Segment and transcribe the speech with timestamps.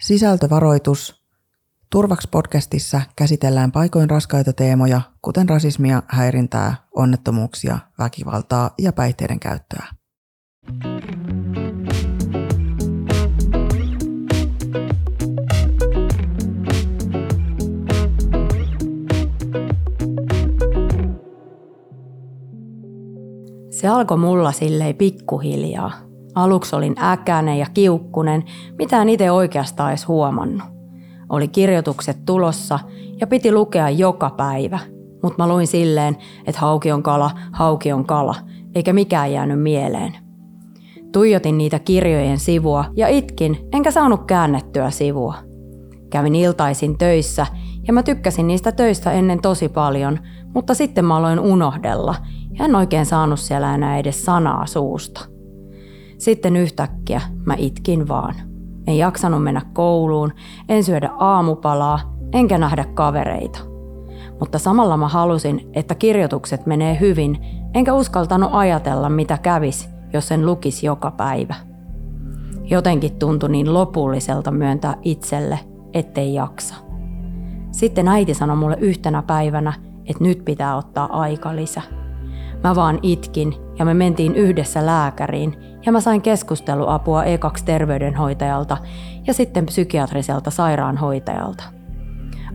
[0.00, 1.22] Sisältövaroitus.
[1.90, 9.86] Turvaks podcastissa käsitellään paikoin raskaita teemoja, kuten rasismia, häirintää, onnettomuuksia, väkivaltaa ja päihteiden käyttöä.
[23.70, 26.07] Se alkoi mulla silleen pikkuhiljaa.
[26.38, 28.44] Aluksi olin äkäinen ja kiukkunen,
[28.78, 30.62] mitä en itse oikeastaan edes huomannut.
[31.28, 32.78] Oli kirjoitukset tulossa
[33.20, 34.78] ja piti lukea joka päivä,
[35.22, 38.34] mutta mä luin silleen, että hauki on kala, hauki on kala,
[38.74, 40.16] eikä mikään jäänyt mieleen.
[41.12, 45.34] Tuijotin niitä kirjojen sivua ja itkin, enkä saanut käännettyä sivua.
[46.10, 47.46] Kävin iltaisin töissä
[47.86, 50.18] ja mä tykkäsin niistä töistä ennen tosi paljon,
[50.54, 52.14] mutta sitten mä aloin unohdella
[52.58, 55.37] ja en oikein saanut siellä enää edes sanaa suusta.
[56.18, 58.34] Sitten yhtäkkiä mä itkin vaan.
[58.86, 60.32] En jaksanut mennä kouluun,
[60.68, 62.00] en syödä aamupalaa,
[62.32, 63.58] enkä nähdä kavereita.
[64.40, 67.38] Mutta samalla mä halusin, että kirjoitukset menee hyvin,
[67.74, 71.54] enkä uskaltanut ajatella, mitä kävis, jos en lukisi joka päivä.
[72.64, 75.58] Jotenkin tuntui niin lopulliselta myöntää itselle,
[75.92, 76.74] ettei jaksa.
[77.70, 79.72] Sitten äiti sanoi mulle yhtenä päivänä,
[80.06, 81.82] että nyt pitää ottaa aika lisä.
[82.64, 85.56] Mä vaan itkin ja me mentiin yhdessä lääkäriin
[85.88, 88.76] ja mä sain keskusteluapua ekaksi terveydenhoitajalta
[89.26, 91.64] ja sitten psykiatriselta sairaanhoitajalta.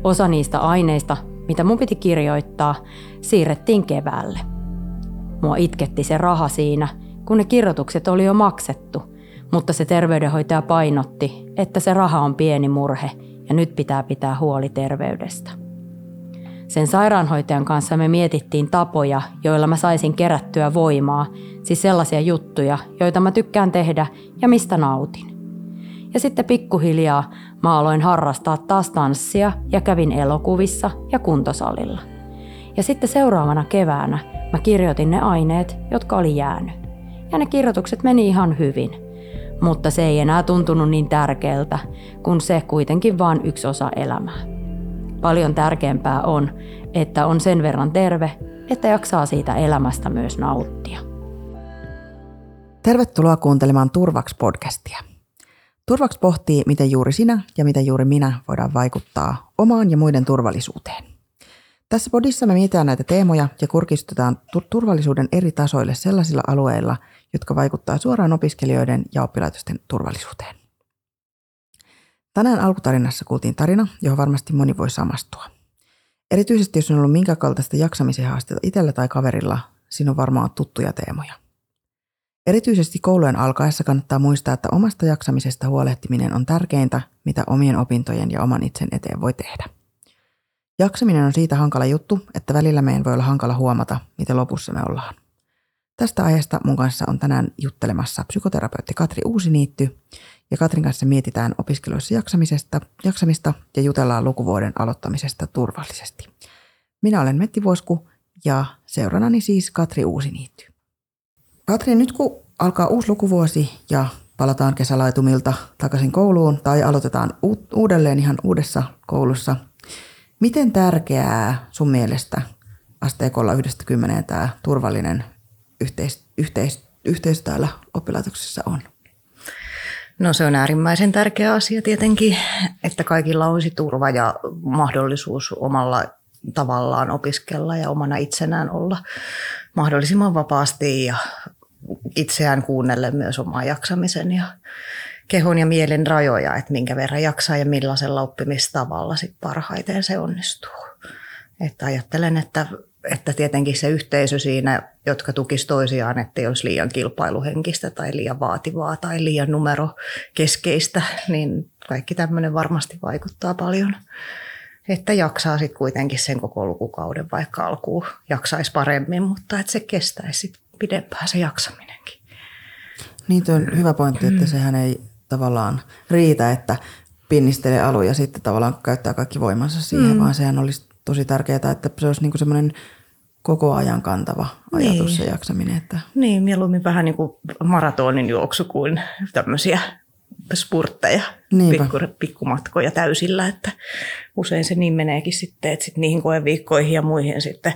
[0.04, 1.18] Osa niistä aineista,
[1.48, 2.76] mitä mun piti kirjoittaa,
[3.22, 4.40] siirrettiin keväälle.
[5.42, 6.88] Mua itketti se raha siinä,
[7.26, 9.04] kun ne kirjoitukset oli jo maksettu,
[9.52, 13.12] mutta se terveydenhoitaja painotti, että se raha on pieni murhe
[13.50, 15.63] ja nyt pitää pitää huoli terveydestä.
[16.68, 21.26] Sen sairaanhoitajan kanssa me mietittiin tapoja, joilla mä saisin kerättyä voimaa,
[21.64, 24.08] siis sellaisia juttuja, joita mä tykkään tehdä
[24.42, 25.34] ja mistä nautin.
[26.14, 27.32] Ja sitten pikkuhiljaa
[27.64, 32.02] mä aloin harrastaa taas tanssia ja kävin elokuvissa ja kuntosalilla.
[32.78, 34.20] Ja sitten seuraavana keväänä
[34.54, 36.76] mä kirjoitin ne aineet, jotka oli jäänyt.
[37.32, 38.92] Ja ne kirjoitukset meni ihan hyvin.
[39.62, 41.80] Mutta se ei enää tuntunut niin tärkeältä,
[42.24, 44.53] kun se kuitenkin vain yksi osa elämää.
[45.24, 46.52] Paljon tärkeämpää on,
[46.94, 48.32] että on sen verran terve,
[48.70, 51.00] että jaksaa siitä elämästä myös nauttia.
[52.84, 55.04] Tervetuloa kuuntelemaan Turvaks-podcastia.
[55.86, 61.04] Turvaks pohtii, miten juuri sinä ja miten juuri minä voidaan vaikuttaa omaan ja muiden turvallisuuteen.
[61.90, 64.38] Tässä podissa me mietitään näitä teemoja ja kurkistutaan
[64.70, 66.98] turvallisuuden eri tasoille sellaisilla alueilla,
[67.34, 70.63] jotka vaikuttaa suoraan opiskelijoiden ja oppilaitosten turvallisuuteen.
[72.34, 75.46] Tänään alkutarinassa kuultiin tarina, johon varmasti moni voi samastua.
[76.32, 80.94] Erityisesti jos on ollut minkä kaltaista jaksamisen haasteita itsellä tai kaverilla, siinä on varmaan tuttuja
[80.94, 81.34] teemoja.
[82.48, 88.44] Erityisesti koulujen alkaessa kannattaa muistaa, että omasta jaksamisesta huolehtiminen on tärkeintä, mitä omien opintojen ja
[88.44, 89.66] oman itsen eteen voi tehdä.
[90.80, 94.82] Jaksaminen on siitä hankala juttu, että välillä meidän voi olla hankala huomata, miten lopussa me
[94.90, 95.16] ollaan.
[95.98, 99.98] Tästä aiheesta mun kanssa on tänään juttelemassa psykoterapeutti Katri Uusiniitty,
[100.54, 106.30] ja Katrin kanssa mietitään opiskeluissa jaksamisesta, jaksamista ja jutellaan lukuvuoden aloittamisesta turvallisesti.
[107.02, 108.10] Minä olen Metti Vuosku
[108.46, 110.66] ja seuranani siis Katri Uusiniitty.
[111.66, 114.06] Katri, nyt kun alkaa uusi lukuvuosi ja
[114.38, 117.34] palataan kesälaitumilta takaisin kouluun tai aloitetaan
[117.76, 119.56] uudelleen ihan uudessa koulussa,
[120.40, 122.42] miten tärkeää sun mielestä
[123.02, 125.24] asteikolla yhdestä kymmeneen tämä turvallinen
[125.82, 128.93] yhteis, yhteis täällä oppilaitoksessa on?
[130.24, 132.38] No se on äärimmäisen tärkeä asia tietenkin,
[132.84, 136.04] että kaikilla olisi turva ja mahdollisuus omalla
[136.54, 138.98] tavallaan opiskella ja omana itsenään olla
[139.76, 141.16] mahdollisimman vapaasti ja
[142.16, 144.44] itseään kuunnellen myös omaa jaksamisen ja
[145.28, 150.72] kehon ja mielen rajoja, että minkä verran jaksaa ja millaisella oppimistavalla sit parhaiten se onnistuu.
[151.62, 152.68] Että ajattelen, että
[153.12, 158.98] että tietenkin se yhteisö siinä, jotka tukisi toisiaan, ettei olisi liian kilpailuhenkistä tai liian vaativaa
[158.98, 163.96] tai liian numerokeskeistä, niin kaikki tämmöinen varmasti vaikuttaa paljon.
[164.88, 170.54] Että jaksaa sitten kuitenkin sen koko lukukauden, vaikka alkuun jaksaisi paremmin, mutta että se kestäisi
[170.80, 172.20] pidempään se jaksaminenkin.
[173.28, 176.76] Niin, on hyvä pointti, että sehän ei tavallaan riitä, että
[177.30, 180.20] pinnistelee alu ja sitten tavallaan käyttää kaikki voimansa siihen, mm.
[180.20, 182.72] vaan sehän olisi tosi tärkeää, että se olisi niin semmoinen
[183.42, 185.28] koko ajan kantava ajatus niin.
[185.28, 185.78] ja jaksaminen.
[185.78, 186.00] Että...
[186.16, 187.32] Niin, mieluummin vähän niin kuin
[187.64, 189.02] maratonin juoksu kuin
[189.34, 189.80] tämmöisiä
[190.54, 191.22] spurtteja,
[191.70, 193.72] pikku, pikkumatkoja täysillä, että
[194.38, 197.74] usein se niin meneekin sitten, että sit niihin koeviikkoihin ja muihin sitten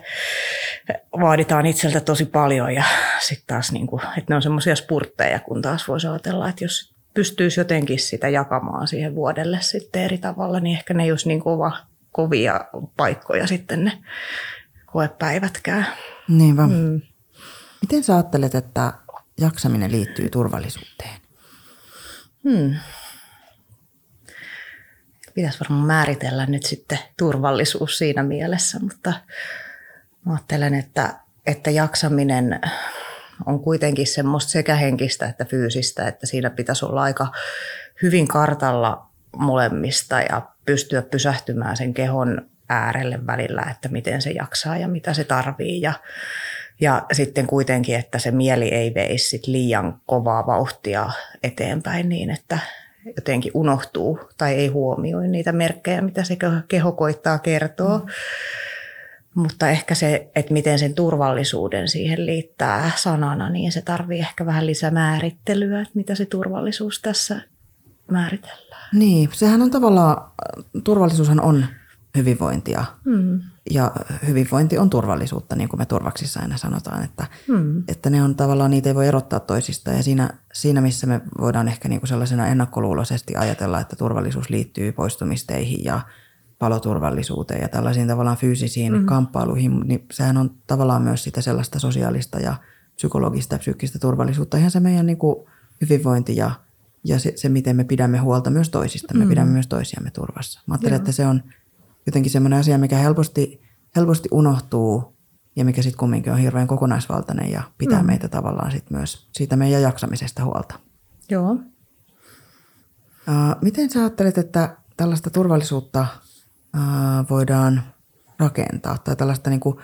[1.20, 2.84] vaaditaan itseltä tosi paljon ja
[3.20, 6.94] sitten taas niin kuin, että ne on semmoisia spurtteja, kun taas voisi ajatella, että jos
[7.14, 11.40] pystyisi jotenkin sitä jakamaan siihen vuodelle sitten eri tavalla, niin ehkä ne ei olisi niin
[11.40, 11.78] kova,
[12.18, 12.66] kovia
[12.98, 13.92] paikkoja sitten ne
[14.86, 15.88] koepäivätkään.
[16.28, 16.68] Niinpä.
[16.68, 17.02] Mm.
[17.82, 18.94] Miten sä ajattelet, että
[19.40, 21.20] jaksaminen liittyy turvallisuuteen?
[22.44, 22.76] Hmm.
[25.34, 29.14] Pitäisi varmaan määritellä nyt sitten turvallisuus siinä mielessä, mutta
[30.26, 32.60] mä ajattelen, että, että jaksaminen
[33.46, 37.32] on kuitenkin semmoista sekä henkistä että fyysistä, että siinä pitäisi olla aika
[38.02, 44.88] hyvin kartalla molemmista ja pystyä pysähtymään sen kehon äärelle välillä, että miten se jaksaa ja
[44.88, 45.82] mitä se tarvii.
[45.82, 45.94] Ja,
[46.82, 51.10] ja sitten kuitenkin, että se mieli ei veisi sit liian kovaa vauhtia
[51.44, 52.60] eteenpäin niin, että
[53.16, 56.38] jotenkin unohtuu tai ei huomioi niitä merkkejä, mitä se
[56.68, 57.98] keho koittaa kertoa.
[57.98, 58.06] Mm.
[59.36, 64.68] Mutta ehkä se, että miten sen turvallisuuden siihen liittää sanana, niin se tarvii ehkä vähän
[64.68, 67.42] lisää määrittelyä, että mitä se turvallisuus tässä
[68.12, 68.90] määritellään.
[68.94, 70.32] Niin, sehän on tavallaan,
[70.84, 71.66] turvallisuushan on
[72.18, 72.86] hyvinvointia.
[73.06, 73.42] Hmm.
[73.72, 73.92] Ja
[74.28, 77.84] hyvinvointi on turvallisuutta, niin kuin me turvaksissa aina sanotaan, että, hmm.
[77.88, 79.92] että ne on tavallaan, niitä ei voi erottaa toisista.
[79.92, 84.92] Ja siinä, siinä missä me voidaan ehkä niin kuin sellaisena ennakkoluuloisesti ajatella, että turvallisuus liittyy
[84.92, 86.02] poistumisteihin ja
[86.60, 89.06] paloturvallisuuteen ja tällaisiin tavallaan fyysisiin mm.
[89.06, 92.56] kamppailuihin, niin sehän on tavallaan myös sitä sellaista sosiaalista ja
[92.96, 94.58] psykologista ja psyykkistä turvallisuutta.
[94.58, 95.46] Ihan se meidän niin kuin
[95.82, 96.52] hyvinvointi ja,
[97.08, 99.14] ja se, se, miten me pidämme huolta myös toisista.
[99.14, 99.30] Me mm.
[99.30, 100.62] pidämme myös toisiamme turvassa.
[100.68, 101.02] Mä ajattelen, Joo.
[101.02, 101.44] että se on
[102.06, 103.62] jotenkin semmoinen asia, mikä helposti,
[103.96, 105.18] helposti unohtuu
[105.56, 108.06] ja mikä sitten kumminkin on hirveän kokonaisvaltainen ja pitää mm.
[108.08, 110.80] meitä tavallaan sit myös siitä meidän jaksamisesta huolta.
[111.30, 111.52] Joo.
[111.52, 111.62] Uh,
[113.62, 116.08] miten sä ajattelet, että tällaista turvallisuutta
[117.30, 117.84] voidaan
[118.40, 119.76] rakentaa tai tällaista niin kuin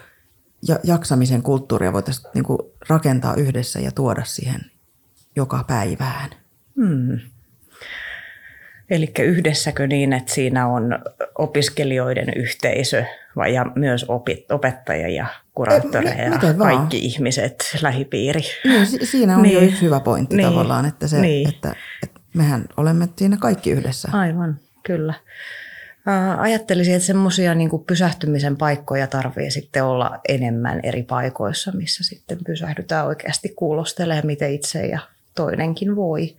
[0.84, 2.60] jaksamisen kulttuuria voitaisiin niin kuin
[2.90, 4.62] rakentaa yhdessä ja tuoda siihen
[5.36, 6.43] joka päivään.
[6.75, 7.20] Hmm.
[8.90, 11.00] Eli yhdessäkö niin, että siinä on
[11.38, 13.04] opiskelijoiden yhteisö
[13.54, 14.06] ja myös
[14.50, 15.25] opettajia ja
[15.56, 16.88] kuraattoreja ja kaikki vaan.
[16.92, 18.42] ihmiset, lähipiiri.
[18.64, 19.56] Niin, siinä on niin.
[19.56, 20.50] jo yksi hyvä pointti niin.
[20.50, 21.50] tavallaan, että, se, niin.
[21.50, 24.10] että, että mehän olemme siinä kaikki yhdessä.
[24.12, 25.14] Aivan, kyllä.
[26.38, 33.06] Ajattelisin, että semmoisia niin pysähtymisen paikkoja tarvii sitten olla enemmän eri paikoissa, missä sitten pysähdytään
[33.06, 35.00] oikeasti kuulostelemaan, miten itse ja
[35.35, 36.35] toinenkin voi.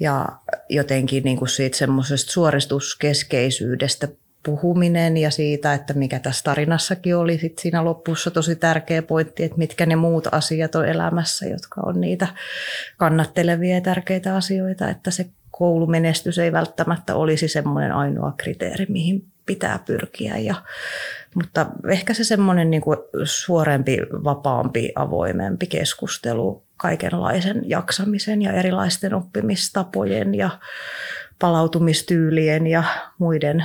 [0.00, 0.28] Ja
[0.68, 4.08] jotenkin niin kuin siitä semmoisesta suoristuskeskeisyydestä
[4.44, 9.58] puhuminen ja siitä, että mikä tässä tarinassakin oli sit siinä lopussa tosi tärkeä pointti, että
[9.58, 12.28] mitkä ne muut asiat on elämässä, jotka on niitä
[12.96, 19.78] kannattelevia ja tärkeitä asioita, että se koulumenestys ei välttämättä olisi semmoinen ainoa kriteeri, mihin pitää
[19.86, 20.36] pyrkiä.
[20.36, 20.54] Ja,
[21.34, 22.82] mutta ehkä se semmoinen niin
[23.24, 30.50] suorempi, vapaampi, avoimempi keskustelu kaikenlaisen jaksamisen ja erilaisten oppimistapojen ja
[31.38, 32.84] palautumistyylien ja
[33.18, 33.64] muiden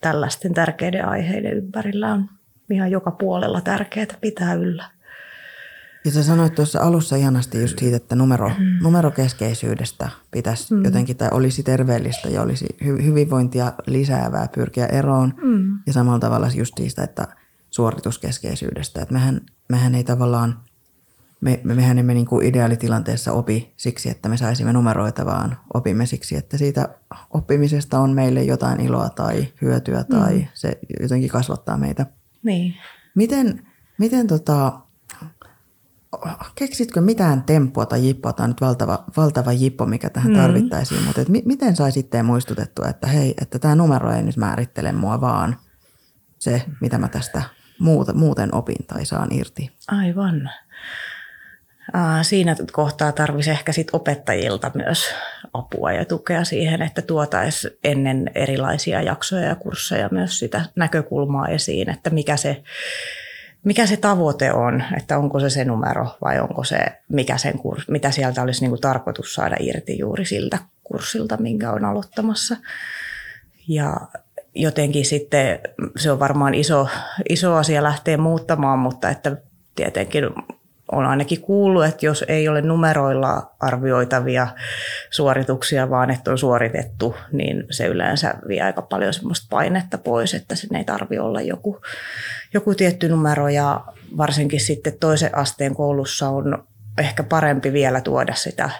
[0.00, 2.30] tällaisten tärkeiden aiheiden ympärillä on
[2.70, 4.97] ihan joka puolella tärkeää pitää yllä.
[6.04, 8.78] Ja sä sanoit tuossa alussa ihanasti just siitä, että numero, mm.
[8.82, 10.84] numerokeskeisyydestä pitäisi mm.
[10.84, 15.34] jotenkin, tai olisi terveellistä ja olisi hy- hyvinvointia lisäävää pyrkiä eroon.
[15.42, 15.78] Mm.
[15.86, 17.28] Ja samalla tavalla just siitä, että
[17.70, 19.02] suorituskeskeisyydestä.
[19.02, 20.60] Että mehän, mehän ei tavallaan,
[21.40, 26.36] me, mehän emme niin kuin ideaalitilanteessa opi siksi, että me saisimme numeroita, vaan opimme siksi,
[26.36, 26.88] että siitä
[27.30, 30.46] oppimisesta on meille jotain iloa tai hyötyä tai mm.
[30.54, 32.06] se jotenkin kasvattaa meitä.
[32.42, 32.74] Niin.
[33.14, 33.66] Miten,
[33.98, 34.80] miten tota,
[36.54, 40.38] keksitkö mitään temppua tai jippoa, tai nyt valtava, valtava jippo, mikä tähän mm.
[40.38, 44.36] tarvittaisiin, mutta et mi, miten sai sitten muistutettua, että hei, että tämä numero ei nyt
[44.36, 45.56] määrittele mua, vaan
[46.38, 47.42] se, mitä mä tästä
[47.78, 49.70] muuta, muuten opin tai saan irti.
[49.88, 50.50] Aivan.
[52.22, 55.14] Siinä kohtaa tarvisi ehkä sit opettajilta myös
[55.52, 61.90] apua ja tukea siihen, että tuotaisiin ennen erilaisia jaksoja ja kursseja myös sitä näkökulmaa esiin,
[61.90, 62.62] että mikä se
[63.64, 67.88] mikä se tavoite on, että onko se se numero vai onko se, mikä sen kurs,
[67.88, 72.56] mitä sieltä olisi niin kuin tarkoitus saada irti juuri siltä kurssilta, minkä on aloittamassa.
[73.68, 73.96] Ja
[74.54, 75.58] jotenkin sitten
[75.96, 76.88] se on varmaan iso,
[77.28, 79.36] iso asia lähteä muuttamaan, mutta että
[79.76, 80.24] tietenkin
[80.92, 84.48] on ainakin kuullut, että jos ei ole numeroilla arvioitavia
[85.10, 90.54] suorituksia, vaan että on suoritettu, niin se yleensä vie aika paljon semmoista painetta pois, että
[90.54, 91.80] sen ei tarvi olla joku,
[92.54, 93.48] joku tietty numero.
[93.48, 93.84] Ja
[94.16, 96.64] varsinkin sitten toisen asteen koulussa on
[96.98, 98.70] ehkä parempi vielä tuoda sitä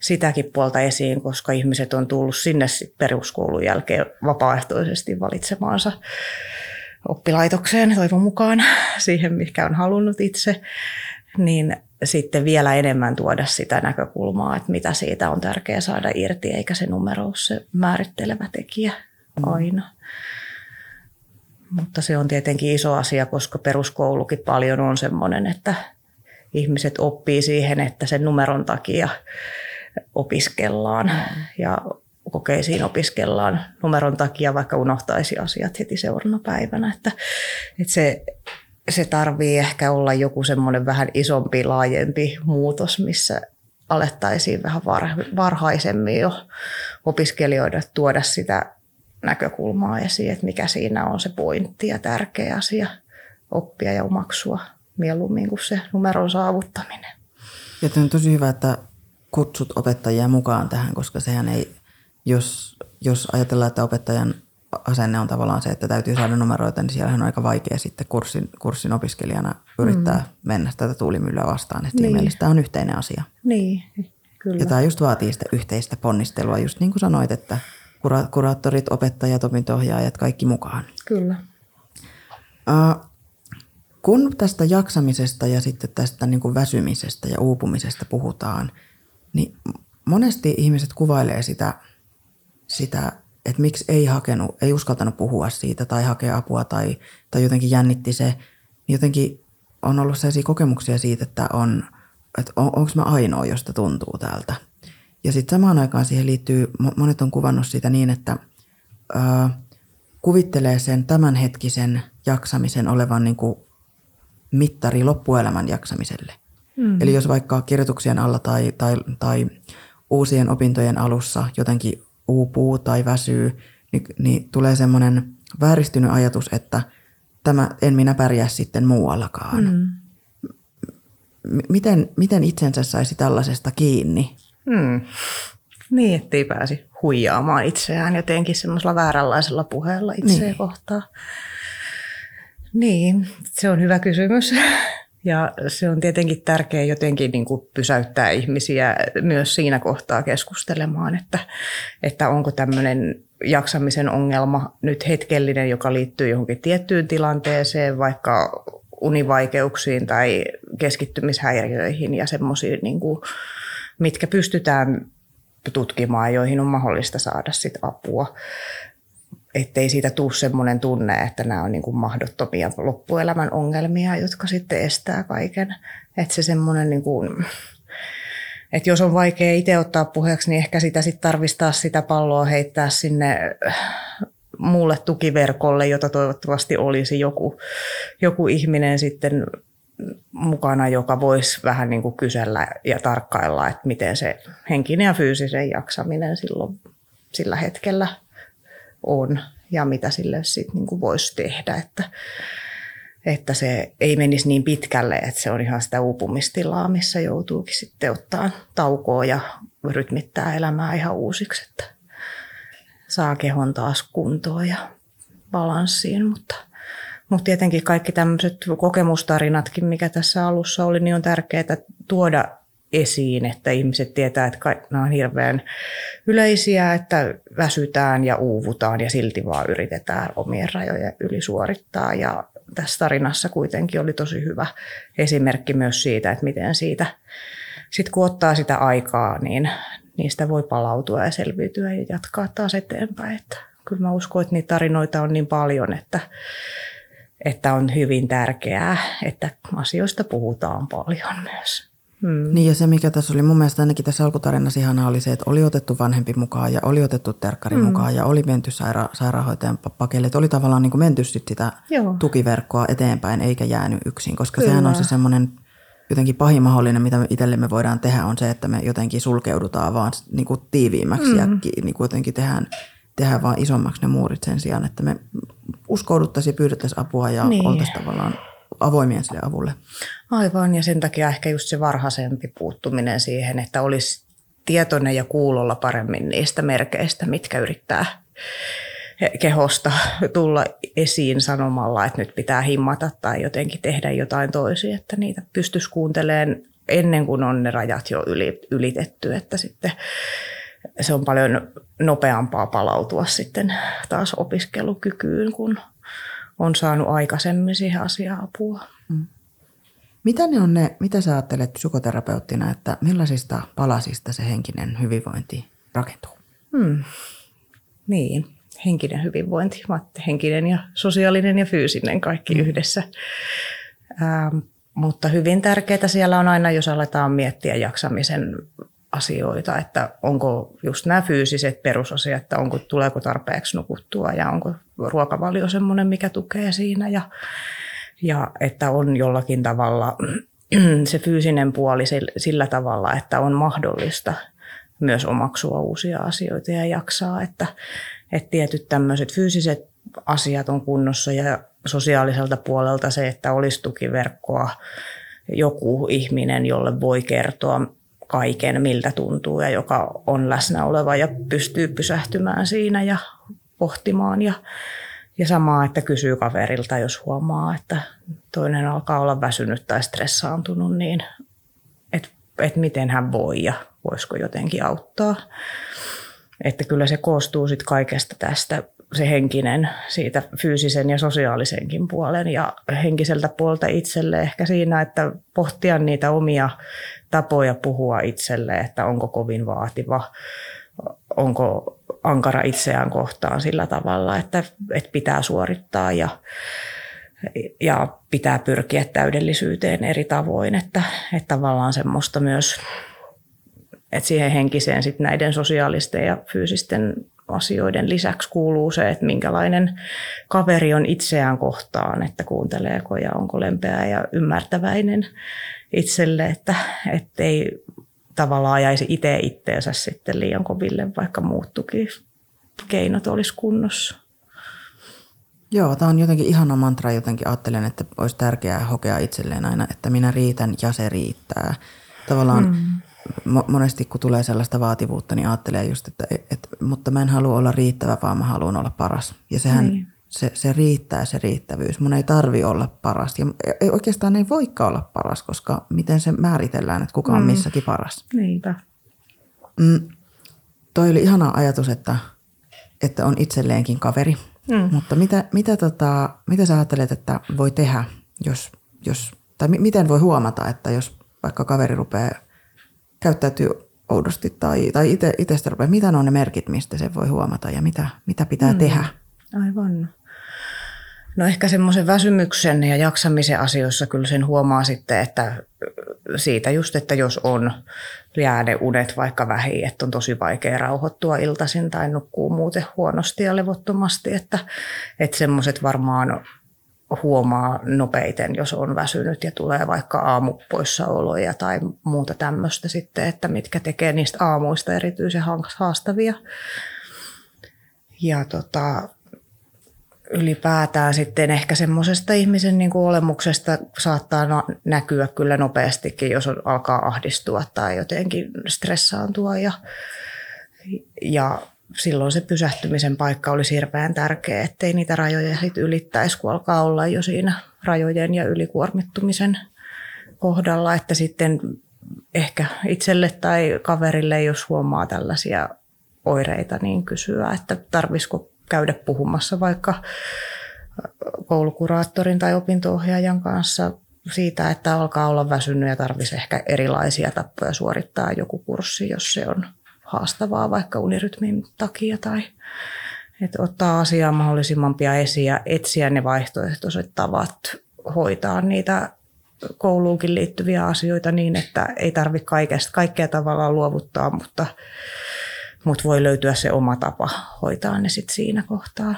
[0.00, 2.66] sitäkin puolta esiin, koska ihmiset on tullut sinne
[2.98, 5.92] peruskoulun jälkeen vapaaehtoisesti valitsemaansa
[7.08, 8.64] oppilaitokseen toivon mukaan
[8.98, 10.60] siihen, mikä on halunnut itse
[11.36, 16.74] niin sitten vielä enemmän tuoda sitä näkökulmaa, että mitä siitä on tärkeää saada irti, eikä
[16.74, 18.92] se numero ole se määrittelevä tekijä
[19.42, 19.82] aina.
[19.82, 19.98] Mm.
[21.70, 25.74] Mutta se on tietenkin iso asia, koska peruskoulukin paljon on sellainen, että
[26.54, 29.08] ihmiset oppii siihen, että sen numeron takia
[30.14, 31.42] opiskellaan mm.
[31.58, 31.78] ja
[32.30, 36.92] kokeisiin opiskellaan numeron takia, vaikka unohtaisi asiat heti seuraavana päivänä.
[36.96, 37.12] Että,
[37.80, 38.24] että se,
[38.88, 43.40] se tarvii ehkä olla joku semmoinen vähän isompi, laajempi muutos, missä
[43.88, 44.82] alettaisiin vähän
[45.36, 46.46] varhaisemmin jo
[47.04, 48.74] opiskelijoille tuoda sitä
[49.22, 52.88] näkökulmaa esiin, että mikä siinä on se pointti ja tärkeä asia
[53.50, 54.60] oppia ja omaksua
[54.96, 57.12] mieluummin kuin se numeron saavuttaminen.
[57.82, 58.78] Ja on tosi hyvä, että
[59.30, 61.74] kutsut opettajia mukaan tähän, koska sehän ei,
[62.24, 64.34] jos, jos ajatellaan, että opettajan
[64.72, 68.50] asenne on tavallaan se, että täytyy saada numeroita, niin siellähän on aika vaikea sitten kurssin,
[68.58, 70.48] kurssin opiskelijana yrittää mm.
[70.48, 71.86] mennä tätä tuulimyllyä vastaan.
[71.86, 72.16] Että niin.
[72.16, 73.22] mielestä tämä on yhteinen asia.
[73.44, 73.82] Niin,
[74.38, 74.56] kyllä.
[74.58, 77.58] Ja tämä just vaatii sitä yhteistä ponnistelua, just niin kuin sanoit, että
[77.98, 80.84] kura- kuraattorit, opettajat, opinto-ohjaajat, kaikki mukaan.
[81.06, 81.36] Kyllä.
[82.68, 83.08] Uh,
[84.02, 88.72] kun tästä jaksamisesta ja sitten tästä niin kuin väsymisestä ja uupumisesta puhutaan,
[89.32, 89.56] niin
[90.04, 91.74] monesti ihmiset kuvailee sitä,
[92.66, 93.12] sitä
[93.48, 96.98] että miksi ei hakenut, ei uskaltanut puhua siitä tai hakea apua tai,
[97.30, 98.34] tai jotenkin jännitti se.
[98.88, 99.44] Jotenkin
[99.82, 101.84] on ollut sellaisia kokemuksia siitä, että on,
[102.38, 104.54] että on, onko mä ainoa, josta tuntuu täältä.
[105.24, 108.36] Ja sitten samaan aikaan siihen liittyy, monet on kuvannut sitä niin, että
[109.16, 109.18] ö,
[110.22, 113.56] kuvittelee sen tämänhetkisen jaksamisen olevan niin kuin
[114.50, 116.32] mittari loppuelämän jaksamiselle.
[116.76, 117.02] Mm.
[117.02, 119.46] Eli jos vaikka kirjoituksien alla tai, tai, tai
[120.10, 123.58] uusien opintojen alussa jotenkin uupuu tai väsyy,
[123.92, 126.82] niin, niin tulee semmoinen vääristynyt ajatus, että
[127.44, 129.64] tämä en minä pärjää sitten muuallakaan.
[129.64, 129.88] Mm.
[131.68, 134.36] Miten, miten itsensä saisi tällaisesta kiinni?
[134.66, 135.00] Mm.
[135.90, 140.56] Niin, ettei pääsi huijaamaan itseään jotenkin semmoisella vääränlaisella puheella itseä niin.
[140.56, 141.02] kohtaan.
[142.72, 144.54] Niin, se on hyvä kysymys.
[145.24, 151.38] Ja se on tietenkin tärkeää jotenkin niin kuin pysäyttää ihmisiä myös siinä kohtaa keskustelemaan, että,
[152.02, 158.64] että onko tämmöinen jaksamisen ongelma nyt hetkellinen, joka liittyy johonkin tiettyyn tilanteeseen, vaikka
[159.00, 160.44] univaikeuksiin tai
[160.78, 163.20] keskittymishäiriöihin ja semmoisiin, niin kuin,
[163.98, 165.06] mitkä pystytään
[165.72, 168.34] tutkimaan, joihin on mahdollista saada sit apua
[169.62, 174.80] ettei siitä tule semmoinen tunne, että nämä on niin kuin mahdottomia loppuelämän ongelmia, jotka sitten
[174.80, 175.74] estää kaiken.
[176.16, 177.44] Että se semmoinen, niin kuin,
[178.72, 182.88] että jos on vaikea itse ottaa puheeksi, niin ehkä sitä sitten tarvistaa sitä palloa heittää
[182.88, 183.38] sinne
[184.58, 187.58] muulle tukiverkolle, jota toivottavasti olisi joku,
[188.22, 189.46] joku ihminen sitten
[190.32, 194.38] mukana, joka voisi vähän niin kuin kysellä ja tarkkailla, että miten se
[194.70, 196.80] henkinen ja fyysisen jaksaminen silloin
[197.32, 198.08] sillä hetkellä
[199.02, 199.40] on
[199.70, 202.04] ja mitä sille sitten niin voisi tehdä, että,
[203.26, 208.12] että se ei menisi niin pitkälle, että se on ihan sitä uupumistilaa, missä joutuukin sitten
[208.12, 209.40] ottaa taukoa ja
[209.84, 211.84] rytmittää elämää ihan uusiksi, että
[213.08, 214.90] saa kehon taas kuntoon ja
[215.50, 216.54] balanssiin, mutta
[217.28, 221.76] mutta tietenkin kaikki tämmöiset kokemustarinatkin, mikä tässä alussa oli, niin on tärkeää
[222.08, 222.57] tuoda
[222.92, 225.62] esiin, että ihmiset tietää, että nämä on hirveän
[226.26, 232.14] yleisiä, että väsytään ja uuvutaan ja silti vaan yritetään omien rajojen yli suorittaa.
[232.14, 234.66] Ja tässä tarinassa kuitenkin oli tosi hyvä
[235.18, 237.06] esimerkki myös siitä, että miten siitä,
[237.90, 239.70] sit kun ottaa sitä aikaa, niin
[240.16, 243.36] niistä voi palautua ja selviytyä ja jatkaa taas eteenpäin.
[243.36, 246.20] Että kyllä mä uskon, että niitä tarinoita on niin paljon, että,
[247.44, 251.88] että on hyvin tärkeää, että asioista puhutaan paljon myös.
[252.22, 252.54] Hmm.
[252.54, 255.50] Niin ja se, mikä tässä oli mun mielestä ainakin tässä alkutarinassa ihanaa, oli se, että
[255.50, 257.84] oli otettu vanhempi mukaan ja oli otettu terkkari hmm.
[257.84, 260.26] mukaan ja oli menty saira- sairaanhoitajan pakeille.
[260.26, 262.16] Että oli tavallaan niin kuin menty sit sitä Joo.
[262.18, 264.70] tukiverkkoa eteenpäin eikä jäänyt yksin, koska Kyllä.
[264.70, 265.52] sehän on se semmoinen
[266.10, 270.12] jotenkin pahin mahdollinen, mitä me itsellemme voidaan tehdä, on se, että me jotenkin sulkeudutaan vaan
[270.32, 271.38] niin kuin tiiviimmäksi hmm.
[271.38, 271.46] ja
[271.84, 272.66] niin kuin jotenkin tehdään,
[273.16, 275.16] tehdään vaan isommaksi ne muurit sen sijaan, että me
[275.88, 277.66] uskouduttaisiin ja pyydettäisiin apua ja niin.
[277.66, 278.34] oltaisiin tavallaan
[278.80, 279.72] avoimia sille avulle.
[280.30, 284.24] Aivan, ja sen takia ehkä just se varhaisempi puuttuminen siihen, että olisi
[284.64, 288.06] tietoinen ja kuulolla paremmin niistä merkeistä, mitkä yrittää
[289.40, 289.92] kehosta
[290.32, 290.64] tulla
[290.96, 296.56] esiin sanomalla, että nyt pitää himmata tai jotenkin tehdä jotain toisia, että niitä pystyisi kuuntelemaan
[296.88, 298.24] ennen kuin on ne rajat jo
[298.70, 299.92] ylitetty, että sitten
[301.00, 301.68] se on paljon
[302.00, 303.74] nopeampaa palautua sitten
[304.08, 305.78] taas opiskelukykyyn, kun
[306.58, 308.80] on saanut aikaisemmin siihen asiaan apua.
[309.08, 309.26] Mm.
[310.24, 316.32] Mitä ne on ne, mitä sä ajattelet psykoterapeuttina, että millaisista palasista se henkinen hyvinvointi rakentuu?
[316.76, 317.04] Hmm.
[318.06, 318.46] Niin,
[318.84, 319.82] henkinen hyvinvointi,
[320.26, 322.62] henkinen ja sosiaalinen ja fyysinen kaikki hmm.
[322.62, 323.02] yhdessä.
[324.22, 324.58] Ähm,
[324.94, 328.56] mutta hyvin tärkeää siellä on aina, jos aletaan miettiä jaksamisen
[329.12, 335.68] asioita, että onko just nämä fyysiset perusasiat, että onko, tuleeko tarpeeksi nukuttua ja onko ruokavalio
[335.68, 337.22] semmoinen, mikä tukee siinä ja,
[338.22, 340.16] ja että on jollakin tavalla
[341.10, 342.04] se fyysinen puoli
[342.36, 344.34] sillä tavalla, että on mahdollista
[345.00, 347.66] myös omaksua uusia asioita ja jaksaa, että,
[348.32, 349.88] että tietyt tämmöiset fyysiset
[350.26, 354.70] asiat on kunnossa ja sosiaaliselta puolelta se, että olisi tukiverkkoa,
[355.48, 357.80] joku ihminen, jolle voi kertoa
[358.28, 363.16] kaiken, miltä tuntuu ja joka on läsnä oleva ja pystyy pysähtymään siinä ja
[363.78, 364.42] pohtimaan.
[364.42, 364.52] Ja,
[365.38, 368.02] ja samaa, että kysyy kaverilta, jos huomaa, että
[368.54, 371.22] toinen alkaa olla väsynyt tai stressaantunut, niin
[372.12, 373.72] että et miten hän voi ja
[374.10, 375.36] voisiko jotenkin auttaa.
[376.64, 378.82] Että kyllä se koostuu sitten kaikesta tästä
[379.14, 385.98] se henkinen siitä fyysisen ja sosiaalisenkin puolen ja henkiseltä puolta itselle ehkä siinä, että pohtia
[385.98, 386.70] niitä omia
[387.30, 390.24] tapoja puhua itselle, että onko kovin vaativa,
[391.36, 396.28] onko ankara itseään kohtaan sillä tavalla, että, että pitää suorittaa ja,
[397.80, 402.80] ja pitää pyrkiä täydellisyyteen eri tavoin, että, että tavallaan semmoista myös,
[404.12, 407.14] että siihen henkiseen sit näiden sosiaalisten ja fyysisten
[407.48, 410.00] asioiden lisäksi kuuluu se, että minkälainen
[410.48, 415.26] kaveri on itseään kohtaan, että kuunteleeko ja onko lempeä ja ymmärtäväinen
[415.92, 416.74] itselle, että
[417.38, 417.84] ei
[418.34, 421.70] tavallaan ajaisi itse itteensä sitten liian koville, vaikka muut
[422.88, 424.18] keinot olisi kunnossa.
[425.70, 430.10] Joo, tämä on jotenkin ihana mantra, jotenkin ajattelen, että olisi tärkeää hokea itselleen aina, että
[430.10, 431.74] minä riitän ja se riittää.
[432.28, 433.07] Tavallaan mm
[433.66, 437.72] monesti kun tulee sellaista vaativuutta, niin ajattelee just, että et, mutta mä en halua olla
[437.72, 439.34] riittävä, vaan mä haluan olla paras.
[439.50, 440.06] Ja sehän, niin.
[440.28, 442.00] se, se riittää se riittävyys.
[442.00, 443.38] Mun ei tarvi olla paras.
[443.38, 443.46] Ja
[443.80, 447.46] ei, oikeastaan ei voikaan olla paras, koska miten se määritellään, että kuka on mm.
[447.46, 448.24] missäkin paras.
[448.34, 448.74] Niinpä.
[449.80, 450.08] Mm,
[450.94, 452.16] toi oli ihana ajatus, että,
[453.02, 454.36] että on itselleenkin kaveri.
[454.70, 454.88] Mm.
[454.92, 458.04] Mutta mitä, mitä, tota, mitä sä ajattelet, että voi tehdä,
[458.44, 458.72] jos,
[459.06, 462.47] jos, tai miten voi huomata, että jos vaikka kaveri rupeaa
[463.20, 463.68] käyttäytyy
[464.08, 467.82] oudosti tai, tai ite, itsestä rupeaa, mitä on ne merkit, mistä se voi huomata ja
[467.82, 468.78] mitä, mitä pitää mm.
[468.78, 469.04] tehdä?
[469.64, 470.08] Aivan.
[471.36, 475.62] No ehkä semmoisen väsymyksen ja jaksamisen asioissa kyllä sen huomaa sitten, että
[476.36, 477.72] siitä just, että jos on
[478.36, 483.42] jää ne unet vaikka vähin, että on tosi vaikea rauhoittua iltaisin tai nukkuu muuten huonosti
[483.42, 484.58] ja levottomasti, että,
[485.18, 486.44] että semmoiset varmaan
[487.22, 493.80] huomaa nopeiten, jos on väsynyt ja tulee vaikka aamupoissaoloja tai muuta tämmöistä sitten, että mitkä
[493.80, 495.42] tekee niistä aamuista erityisen
[495.76, 496.34] haastavia.
[498.22, 499.08] Ja tota,
[500.30, 507.06] ylipäätään sitten ehkä semmoisesta ihmisen niin kuin olemuksesta saattaa näkyä kyllä nopeastikin, jos on, alkaa
[507.06, 509.72] ahdistua tai jotenkin stressaantua ja,
[511.22, 511.62] ja
[511.96, 517.06] silloin se pysähtymisen paikka olisi hirveän tärkeä, ettei niitä rajoja sit ylittäisi, kun alkaa olla
[517.06, 517.52] jo siinä
[517.84, 519.58] rajojen ja ylikuormittumisen
[520.38, 521.60] kohdalla, että sitten
[522.34, 525.68] ehkä itselle tai kaverille, jos huomaa tällaisia
[526.24, 529.94] oireita, niin kysyä, että tarvisiko käydä puhumassa vaikka
[531.46, 533.92] koulukuraattorin tai opintoohjaajan kanssa
[534.32, 539.48] siitä, että alkaa olla väsynyt ja tarvitsisi ehkä erilaisia tapoja suorittaa joku kurssi, jos se
[539.48, 539.66] on
[540.08, 542.42] haastavaa vaikka unirytmin takia tai
[543.40, 547.76] että ottaa asiaa mahdollisimman pian esiin ja etsiä ne vaihtoehtoiset tavat
[548.14, 549.10] hoitaa niitä
[549.78, 554.66] kouluunkin liittyviä asioita niin, että ei tarvitse kaikesta, kaikkea tavallaan luovuttaa, mutta,
[555.84, 557.28] mutta voi löytyä se oma tapa
[557.62, 559.14] hoitaa ne sitten siinä kohtaa.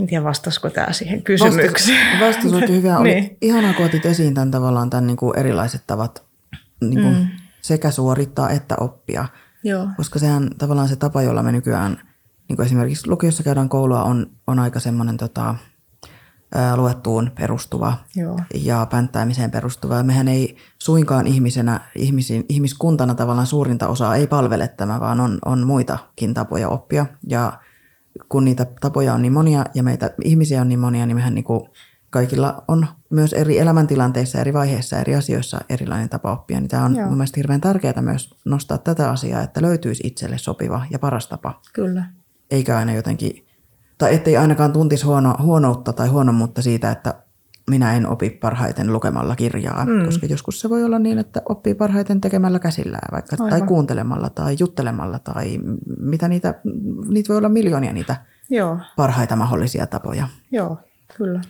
[0.00, 2.20] En tiedä, vastasiko tämä siihen kysymykseen.
[2.20, 2.98] Vastas, vastas hyvä.
[2.98, 3.36] Oli niin.
[3.40, 6.22] ihanaa, kun otit esiin tämän tavallaan tämän niin kuin erilaiset tavat
[6.80, 9.28] niin kuin mm sekä suorittaa että oppia.
[9.64, 9.88] Joo.
[9.96, 12.00] Koska sehän tavallaan se tapa, jolla me nykyään,
[12.48, 15.54] niin kuin esimerkiksi lukiossa käydään koulua, on, on aika semmoinen tota,
[16.76, 18.38] luettuun perustuva Joo.
[18.54, 19.96] ja pänttäämiseen perustuva.
[19.96, 25.38] Ja mehän ei suinkaan ihmisenä, ihmisin, ihmiskuntana tavallaan suurinta osaa ei palvele tämä, vaan on,
[25.44, 27.06] on muitakin tapoja oppia.
[27.26, 27.52] Ja
[28.28, 31.44] kun niitä tapoja on niin monia ja meitä ihmisiä on niin monia, niin mehän niin
[31.44, 31.68] kuin
[32.10, 36.60] kaikilla on myös eri elämäntilanteissa, eri vaiheissa, eri asioissa erilainen tapa oppia.
[36.60, 37.06] Niin tämä on Joo.
[37.06, 41.60] mun mielestä hirveän tärkeää myös nostaa tätä asiaa, että löytyisi itselle sopiva ja paras tapa.
[41.72, 42.04] Kyllä.
[42.50, 43.46] Eikä aina jotenkin,
[43.98, 47.14] tai ettei ainakaan tuntisi huono, huonoutta tai huonommuutta siitä, että
[47.70, 50.04] minä en opi parhaiten lukemalla kirjaa, mm.
[50.04, 53.50] koska joskus se voi olla niin, että oppii parhaiten tekemällä käsillään vaikka, Aivan.
[53.50, 55.58] tai kuuntelemalla tai juttelemalla tai
[56.00, 56.54] mitä niitä,
[57.08, 58.16] niitä voi olla miljoonia niitä
[58.50, 58.78] Joo.
[58.96, 60.28] parhaita mahdollisia tapoja.
[60.52, 60.78] Joo,
[61.16, 61.40] kyllä.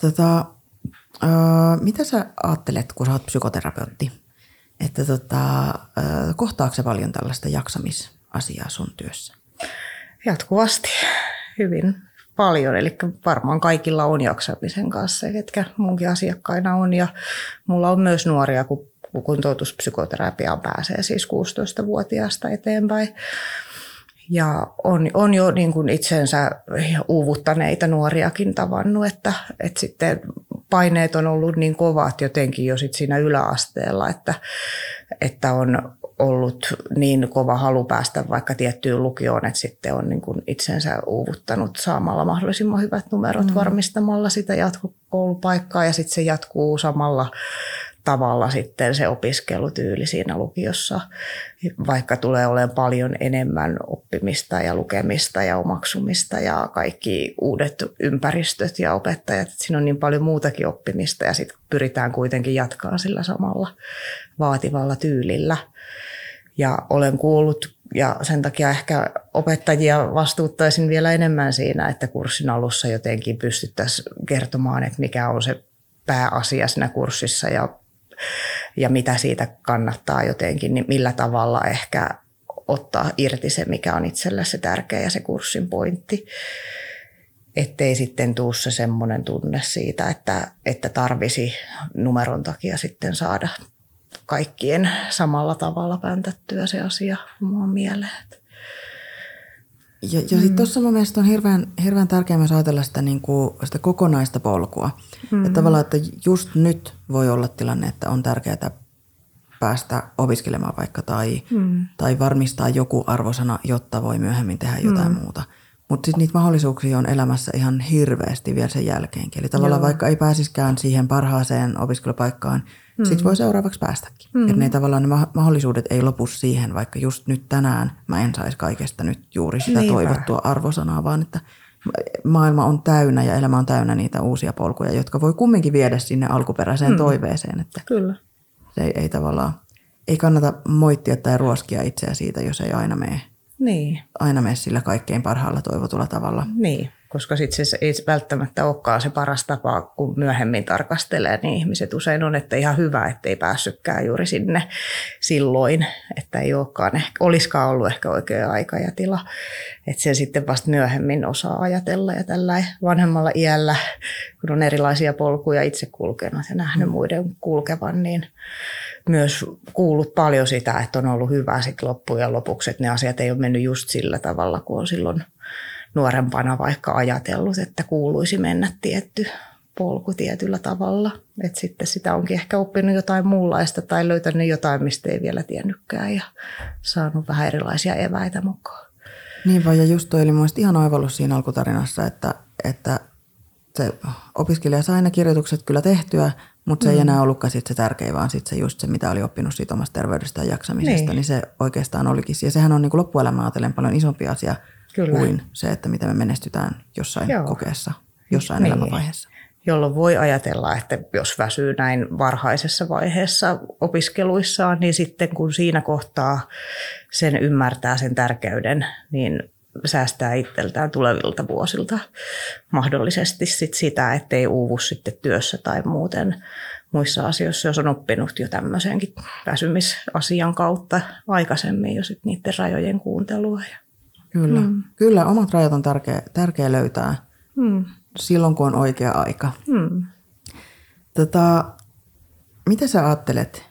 [0.00, 0.38] Tota,
[1.24, 4.12] äh, mitä sä ajattelet, kun sä oot psykoterapeutti,
[4.80, 9.34] että tota, äh, kohtaako paljon tällaista jaksamisasiaa sun työssä?
[10.26, 10.88] Jatkuvasti,
[11.58, 11.96] hyvin
[12.36, 16.94] paljon, eli varmaan kaikilla on jaksamisen kanssa, ketkä munkin asiakkaina on.
[16.94, 17.08] Ja
[17.66, 18.88] mulla on myös nuoria, kun
[19.24, 23.14] kuntoutuspsykoterapiaan pääsee siis 16-vuotiaasta eteenpäin.
[24.30, 26.50] Ja on, on jo niin kuin itsensä
[27.08, 30.20] uuvuttaneita nuoriakin tavannut, että, että sitten
[30.70, 34.34] paineet on ollut niin kovat jotenkin jo sit siinä yläasteella, että,
[35.20, 40.42] että on ollut niin kova halu päästä vaikka tiettyyn lukioon, että sitten on niin kuin
[40.46, 43.54] itsensä uuvuttanut saamalla mahdollisimman hyvät numerot mm.
[43.54, 47.30] varmistamalla sitä jatkokoulupaikkaa ja sitten se jatkuu samalla
[48.06, 51.00] tavalla sitten se opiskelutyyli siinä lukiossa,
[51.86, 58.94] vaikka tulee olemaan paljon enemmän oppimista ja lukemista ja omaksumista ja kaikki uudet ympäristöt ja
[58.94, 59.48] opettajat.
[59.50, 63.68] Siinä on niin paljon muutakin oppimista ja sitten pyritään kuitenkin jatkaa sillä samalla
[64.38, 65.56] vaativalla tyylillä.
[66.58, 72.88] Ja olen kuullut ja sen takia ehkä opettajia vastuuttaisin vielä enemmän siinä, että kurssin alussa
[72.88, 75.64] jotenkin pystyttäisiin kertomaan, että mikä on se
[76.06, 77.68] pääasia siinä kurssissa ja,
[78.76, 82.10] ja mitä siitä kannattaa jotenkin, niin millä tavalla ehkä
[82.68, 86.26] ottaa irti se, mikä on itselle se tärkeä ja se kurssin pointti.
[87.56, 91.54] Ettei sitten tuu se semmoinen tunne siitä, että, että tarvisi
[91.94, 93.48] numeron takia sitten saada
[94.26, 98.10] kaikkien samalla tavalla päntättyä se asia omaan mieleen.
[100.12, 103.50] Ja, ja sitten tuossa mun mielestä on hirveän, hirveän tärkeää myös ajatella sitä, niin kuin,
[103.64, 104.90] sitä kokonaista polkua.
[105.30, 105.44] Mm.
[105.44, 108.70] Että tavallaan, että just nyt voi olla tilanne, että on tärkeää
[109.60, 111.86] päästä opiskelemaan vaikka tai, mm.
[111.96, 115.18] tai varmistaa joku arvosana, jotta voi myöhemmin tehdä jotain mm.
[115.18, 115.42] muuta.
[115.88, 119.40] Mutta sitten niitä mahdollisuuksia on elämässä ihan hirveästi vielä sen jälkeenkin.
[119.40, 119.86] Eli tavallaan Joo.
[119.86, 122.62] vaikka ei pääsiskään siihen parhaaseen opiskelupaikkaan–
[122.98, 123.04] mm.
[123.04, 124.28] sitten voi seuraavaksi päästäkin.
[124.34, 124.42] Mm.
[124.42, 128.58] Että ne tavallaan ne mahdollisuudet ei lopu siihen, vaikka just nyt tänään mä en saisi
[128.58, 129.94] kaikesta nyt juuri sitä Niinpä.
[129.94, 131.40] toivottua arvosanaa, vaan että
[132.24, 136.26] maailma on täynnä ja elämä on täynnä niitä uusia polkuja, jotka voi kumminkin viedä sinne
[136.26, 136.96] alkuperäiseen mm.
[136.96, 137.60] toiveeseen.
[137.60, 138.14] Että Kyllä.
[138.74, 139.52] Se ei, ei tavallaan,
[140.08, 143.22] ei kannata moittia tai ruoskia itseä siitä, jos ei aina mene,
[143.58, 144.00] niin.
[144.20, 146.46] aina mene sillä kaikkein parhaalla toivotulla tavalla.
[146.54, 151.94] Niin koska sitten se ei välttämättä olekaan se paras tapa, kun myöhemmin tarkastelee, niin ihmiset
[151.94, 154.62] usein on, että ihan hyvä, ettei päässytkään juuri sinne
[155.20, 159.20] silloin, että ei olekaan ehkä, olisikaan ollut ehkä oikea aika ja tila.
[159.86, 163.76] Että sen sitten vasta myöhemmin osaa ajatella ja tällä vanhemmalla iällä,
[164.40, 168.26] kun on erilaisia polkuja itse kulkenut ja nähnyt muiden kulkevan, niin
[169.08, 173.30] myös kuullut paljon sitä, että on ollut hyvä sitten loppujen lopuksi, että ne asiat ei
[173.30, 175.22] ole mennyt just sillä tavalla, kuin on silloin–
[175.96, 179.26] nuorempana vaikka ajatellut, että kuuluisi mennä tietty
[179.78, 181.10] polku tietyllä tavalla.
[181.44, 186.14] Että sitten sitä onkin ehkä oppinut jotain muunlaista tai löytänyt jotain, mistä ei vielä tiennytkään
[186.14, 186.22] ja
[186.82, 188.86] saanut vähän erilaisia eväitä mukaan.
[189.44, 193.00] Niin vaan, ja just toi oli mun ihan oivallus siinä alkutarinassa, että, että
[193.76, 193.92] se
[194.34, 196.30] opiskelija sai ne kirjoitukset kyllä tehtyä,
[196.64, 196.94] mutta se mm.
[196.94, 199.74] ei enää ollutkaan sit se tärkein, vaan sit se just se, mitä oli oppinut siitä
[199.74, 202.36] omasta terveydestä ja jaksamisesta, niin, niin se oikeastaan olikin.
[202.42, 204.54] Ja sehän on niin loppuelämä ajatellen paljon isompi asia
[204.96, 205.18] Kyllä.
[205.18, 207.44] kuin se, että miten me menestytään jossain Joo.
[207.44, 207.92] kokeessa,
[208.30, 208.72] jossain niin.
[208.72, 209.28] elämänvaiheessa.
[209.66, 216.40] Jolloin voi ajatella, että jos väsyy näin varhaisessa vaiheessa opiskeluissaan, niin sitten kun siinä kohtaa
[217.12, 219.42] sen ymmärtää sen tärkeyden, niin
[219.84, 221.98] säästää itseltään tulevilta vuosilta
[222.72, 226.44] mahdollisesti sit sitä, ettei uuvu sitten työssä tai muuten
[226.92, 229.14] muissa asioissa, jos on oppinut jo tämmöisenkin
[229.46, 233.60] väsymisasian kautta aikaisemmin jo sit niiden rajojen kuuntelua.
[234.40, 234.82] Kyllä, mm.
[234.96, 237.16] kyllä omat rajat on tärkeä, tärkeä löytää
[237.56, 237.84] mm.
[238.18, 239.52] silloin, kun on oikea aika.
[239.68, 240.06] Mm.
[241.14, 241.64] Tota,
[242.68, 243.66] mitä sä ajattelet,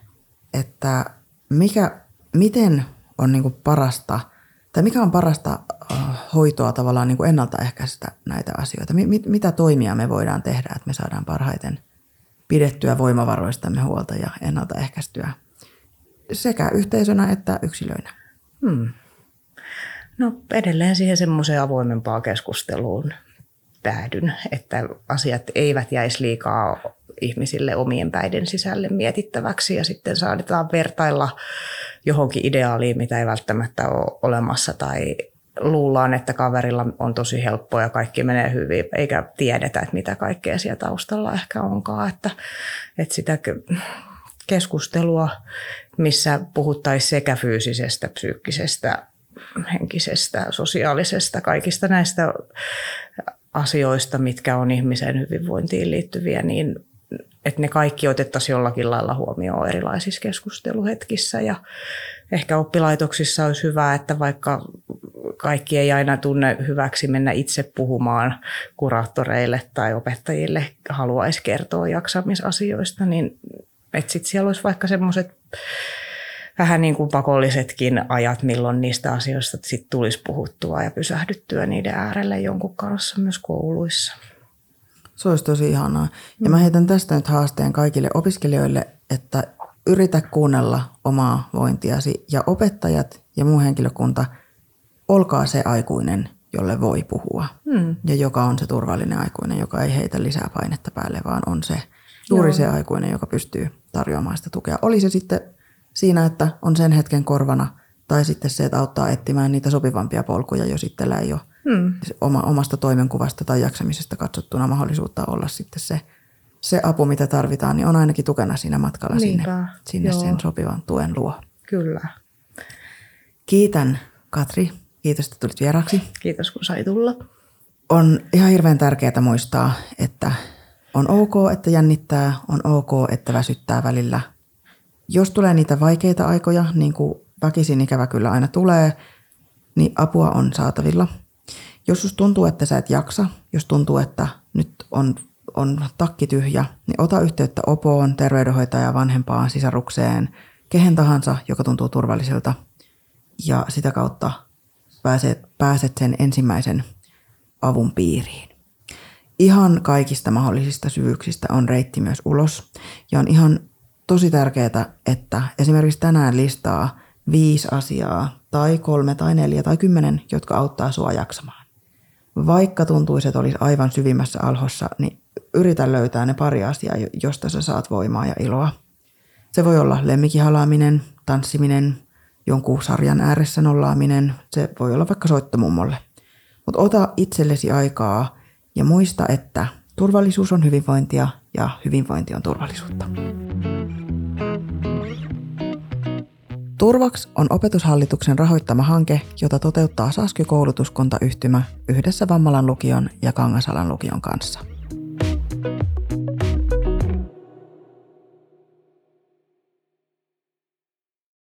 [0.53, 1.05] että
[1.49, 2.01] mikä,
[2.35, 2.85] miten
[3.17, 4.19] on niin parasta,
[4.73, 5.59] tai mikä on parasta
[5.91, 5.97] äh,
[6.33, 8.93] hoitoa tavallaan niin ennaltaehkäistä näitä asioita?
[8.93, 11.79] Mit, mitä toimia me voidaan tehdä, että me saadaan parhaiten
[12.47, 15.29] pidettyä voimavaroistamme huolta ja ennaltaehkäistyä
[16.31, 18.09] sekä yhteisönä että yksilöinä?
[18.61, 18.89] Hmm.
[20.17, 23.13] No edelleen siihen semmoiseen avoimempaan keskusteluun
[23.83, 26.79] päädyn, että asiat eivät jäisi liikaa
[27.21, 31.29] ihmisille omien päiden sisälle mietittäväksi ja sitten saadetaan vertailla
[32.05, 35.15] johonkin ideaaliin, mitä ei välttämättä ole olemassa tai
[35.59, 40.57] luullaan, että kaverilla on tosi helppoa ja kaikki menee hyvin, eikä tiedetä, että mitä kaikkea
[40.57, 42.09] siellä taustalla ehkä onkaan.
[42.09, 42.29] Että,
[42.97, 43.37] että sitä
[44.47, 45.29] keskustelua,
[45.97, 49.07] missä puhuttaisiin sekä fyysisestä, psyykkisestä,
[49.73, 52.33] henkisestä, sosiaalisesta, kaikista näistä
[53.53, 56.75] asioista, mitkä on ihmisen hyvinvointiin liittyviä, niin
[57.45, 61.41] että ne kaikki otettaisiin jollakin lailla huomioon erilaisissa keskusteluhetkissä.
[61.41, 61.55] Ja
[62.31, 64.61] ehkä oppilaitoksissa olisi hyvä, että vaikka
[65.37, 68.39] kaikki ei aina tunne hyväksi mennä itse puhumaan
[68.77, 73.39] kuraattoreille tai opettajille, haluaisi kertoa jaksamisasioista, niin
[73.93, 75.35] että sitten siellä olisi vaikka semmoiset
[76.59, 82.39] vähän niin kuin pakollisetkin ajat, milloin niistä asioista sit tulisi puhuttua ja pysähdyttyä niiden äärelle
[82.39, 84.13] jonkun kanssa myös kouluissa.
[85.15, 86.07] Se olisi tosi ihanaa.
[86.39, 89.43] Ja mä heitän tästä nyt haasteen kaikille opiskelijoille, että
[89.87, 94.25] yritä kuunnella omaa vointiasi ja opettajat ja muu henkilökunta,
[95.07, 97.47] olkaa se aikuinen, jolle voi puhua.
[97.71, 97.95] Hmm.
[98.05, 101.83] Ja joka on se turvallinen aikuinen, joka ei heitä lisää painetta päälle, vaan on se
[102.29, 102.57] juuri Joo.
[102.57, 104.79] se aikuinen, joka pystyy tarjoamaan sitä tukea.
[104.81, 105.54] Oli se sitten
[105.95, 110.65] siinä, että on sen hetken korvana, tai sitten se, että auttaa etsimään niitä sopivampia polkuja,
[110.65, 111.93] jos itsellä ei ole hmm.
[112.21, 116.01] oma, omasta toimenkuvasta tai jaksamisesta katsottuna mahdollisuutta olla sitten se,
[116.61, 119.43] se apu, mitä tarvitaan, niin on ainakin tukena siinä matkalla Niinpä.
[119.43, 121.41] sinne, sinne sen sopivan tuen luo.
[121.67, 122.07] Kyllä.
[123.45, 124.71] Kiitän Katri.
[125.01, 126.01] Kiitos, että tulit vieraksi.
[126.19, 127.15] Kiitos, kun sai tulla.
[127.89, 130.31] On ihan hirveän tärkeää muistaa, että
[130.93, 134.21] on ok, että jännittää, on ok, että väsyttää välillä.
[135.07, 138.97] Jos tulee niitä vaikeita aikoja, niin kuin väkisin ikävä kyllä aina tulee,
[139.75, 141.07] niin apua on saatavilla.
[141.87, 145.15] Jos sus tuntuu, että sä et jaksa, jos tuntuu, että nyt on,
[145.53, 150.29] on takki tyhjä, niin ota yhteyttä opoon, terveydenhoitajaan, vanhempaan, sisarukseen,
[150.69, 152.53] kehen tahansa, joka tuntuu turvalliselta.
[153.45, 154.31] Ja sitä kautta
[155.03, 156.83] pääset, pääset sen ensimmäisen
[157.61, 158.55] avun piiriin
[159.39, 162.71] ihan kaikista mahdollisista syvyyksistä on reitti myös ulos.
[163.11, 163.59] Ja on ihan
[164.07, 166.99] tosi tärkeää, että esimerkiksi tänään listaa
[167.31, 171.65] viisi asiaa tai kolme tai neljä tai kymmenen, jotka auttaa sua jaksamaan.
[172.35, 175.21] Vaikka tuntuisi, että olisi aivan syvimmässä alhossa, niin
[175.53, 178.71] yritä löytää ne pari asiaa, josta sä saat voimaa ja iloa.
[179.51, 181.97] Se voi olla lemmikihalaaminen, tanssiminen,
[182.47, 185.97] jonkun sarjan ääressä nollaaminen, se voi olla vaikka soittomummolle.
[186.65, 188.37] Mutta ota itsellesi aikaa
[188.75, 191.27] ja muista, että turvallisuus on hyvinvointia
[191.57, 193.05] ja hyvinvointi on turvallisuutta.
[196.77, 204.59] Turvaks on opetushallituksen rahoittama hanke, jota toteuttaa Sasky-koulutuskuntayhtymä yhdessä Vammalan lukion ja Kangasalan lukion kanssa.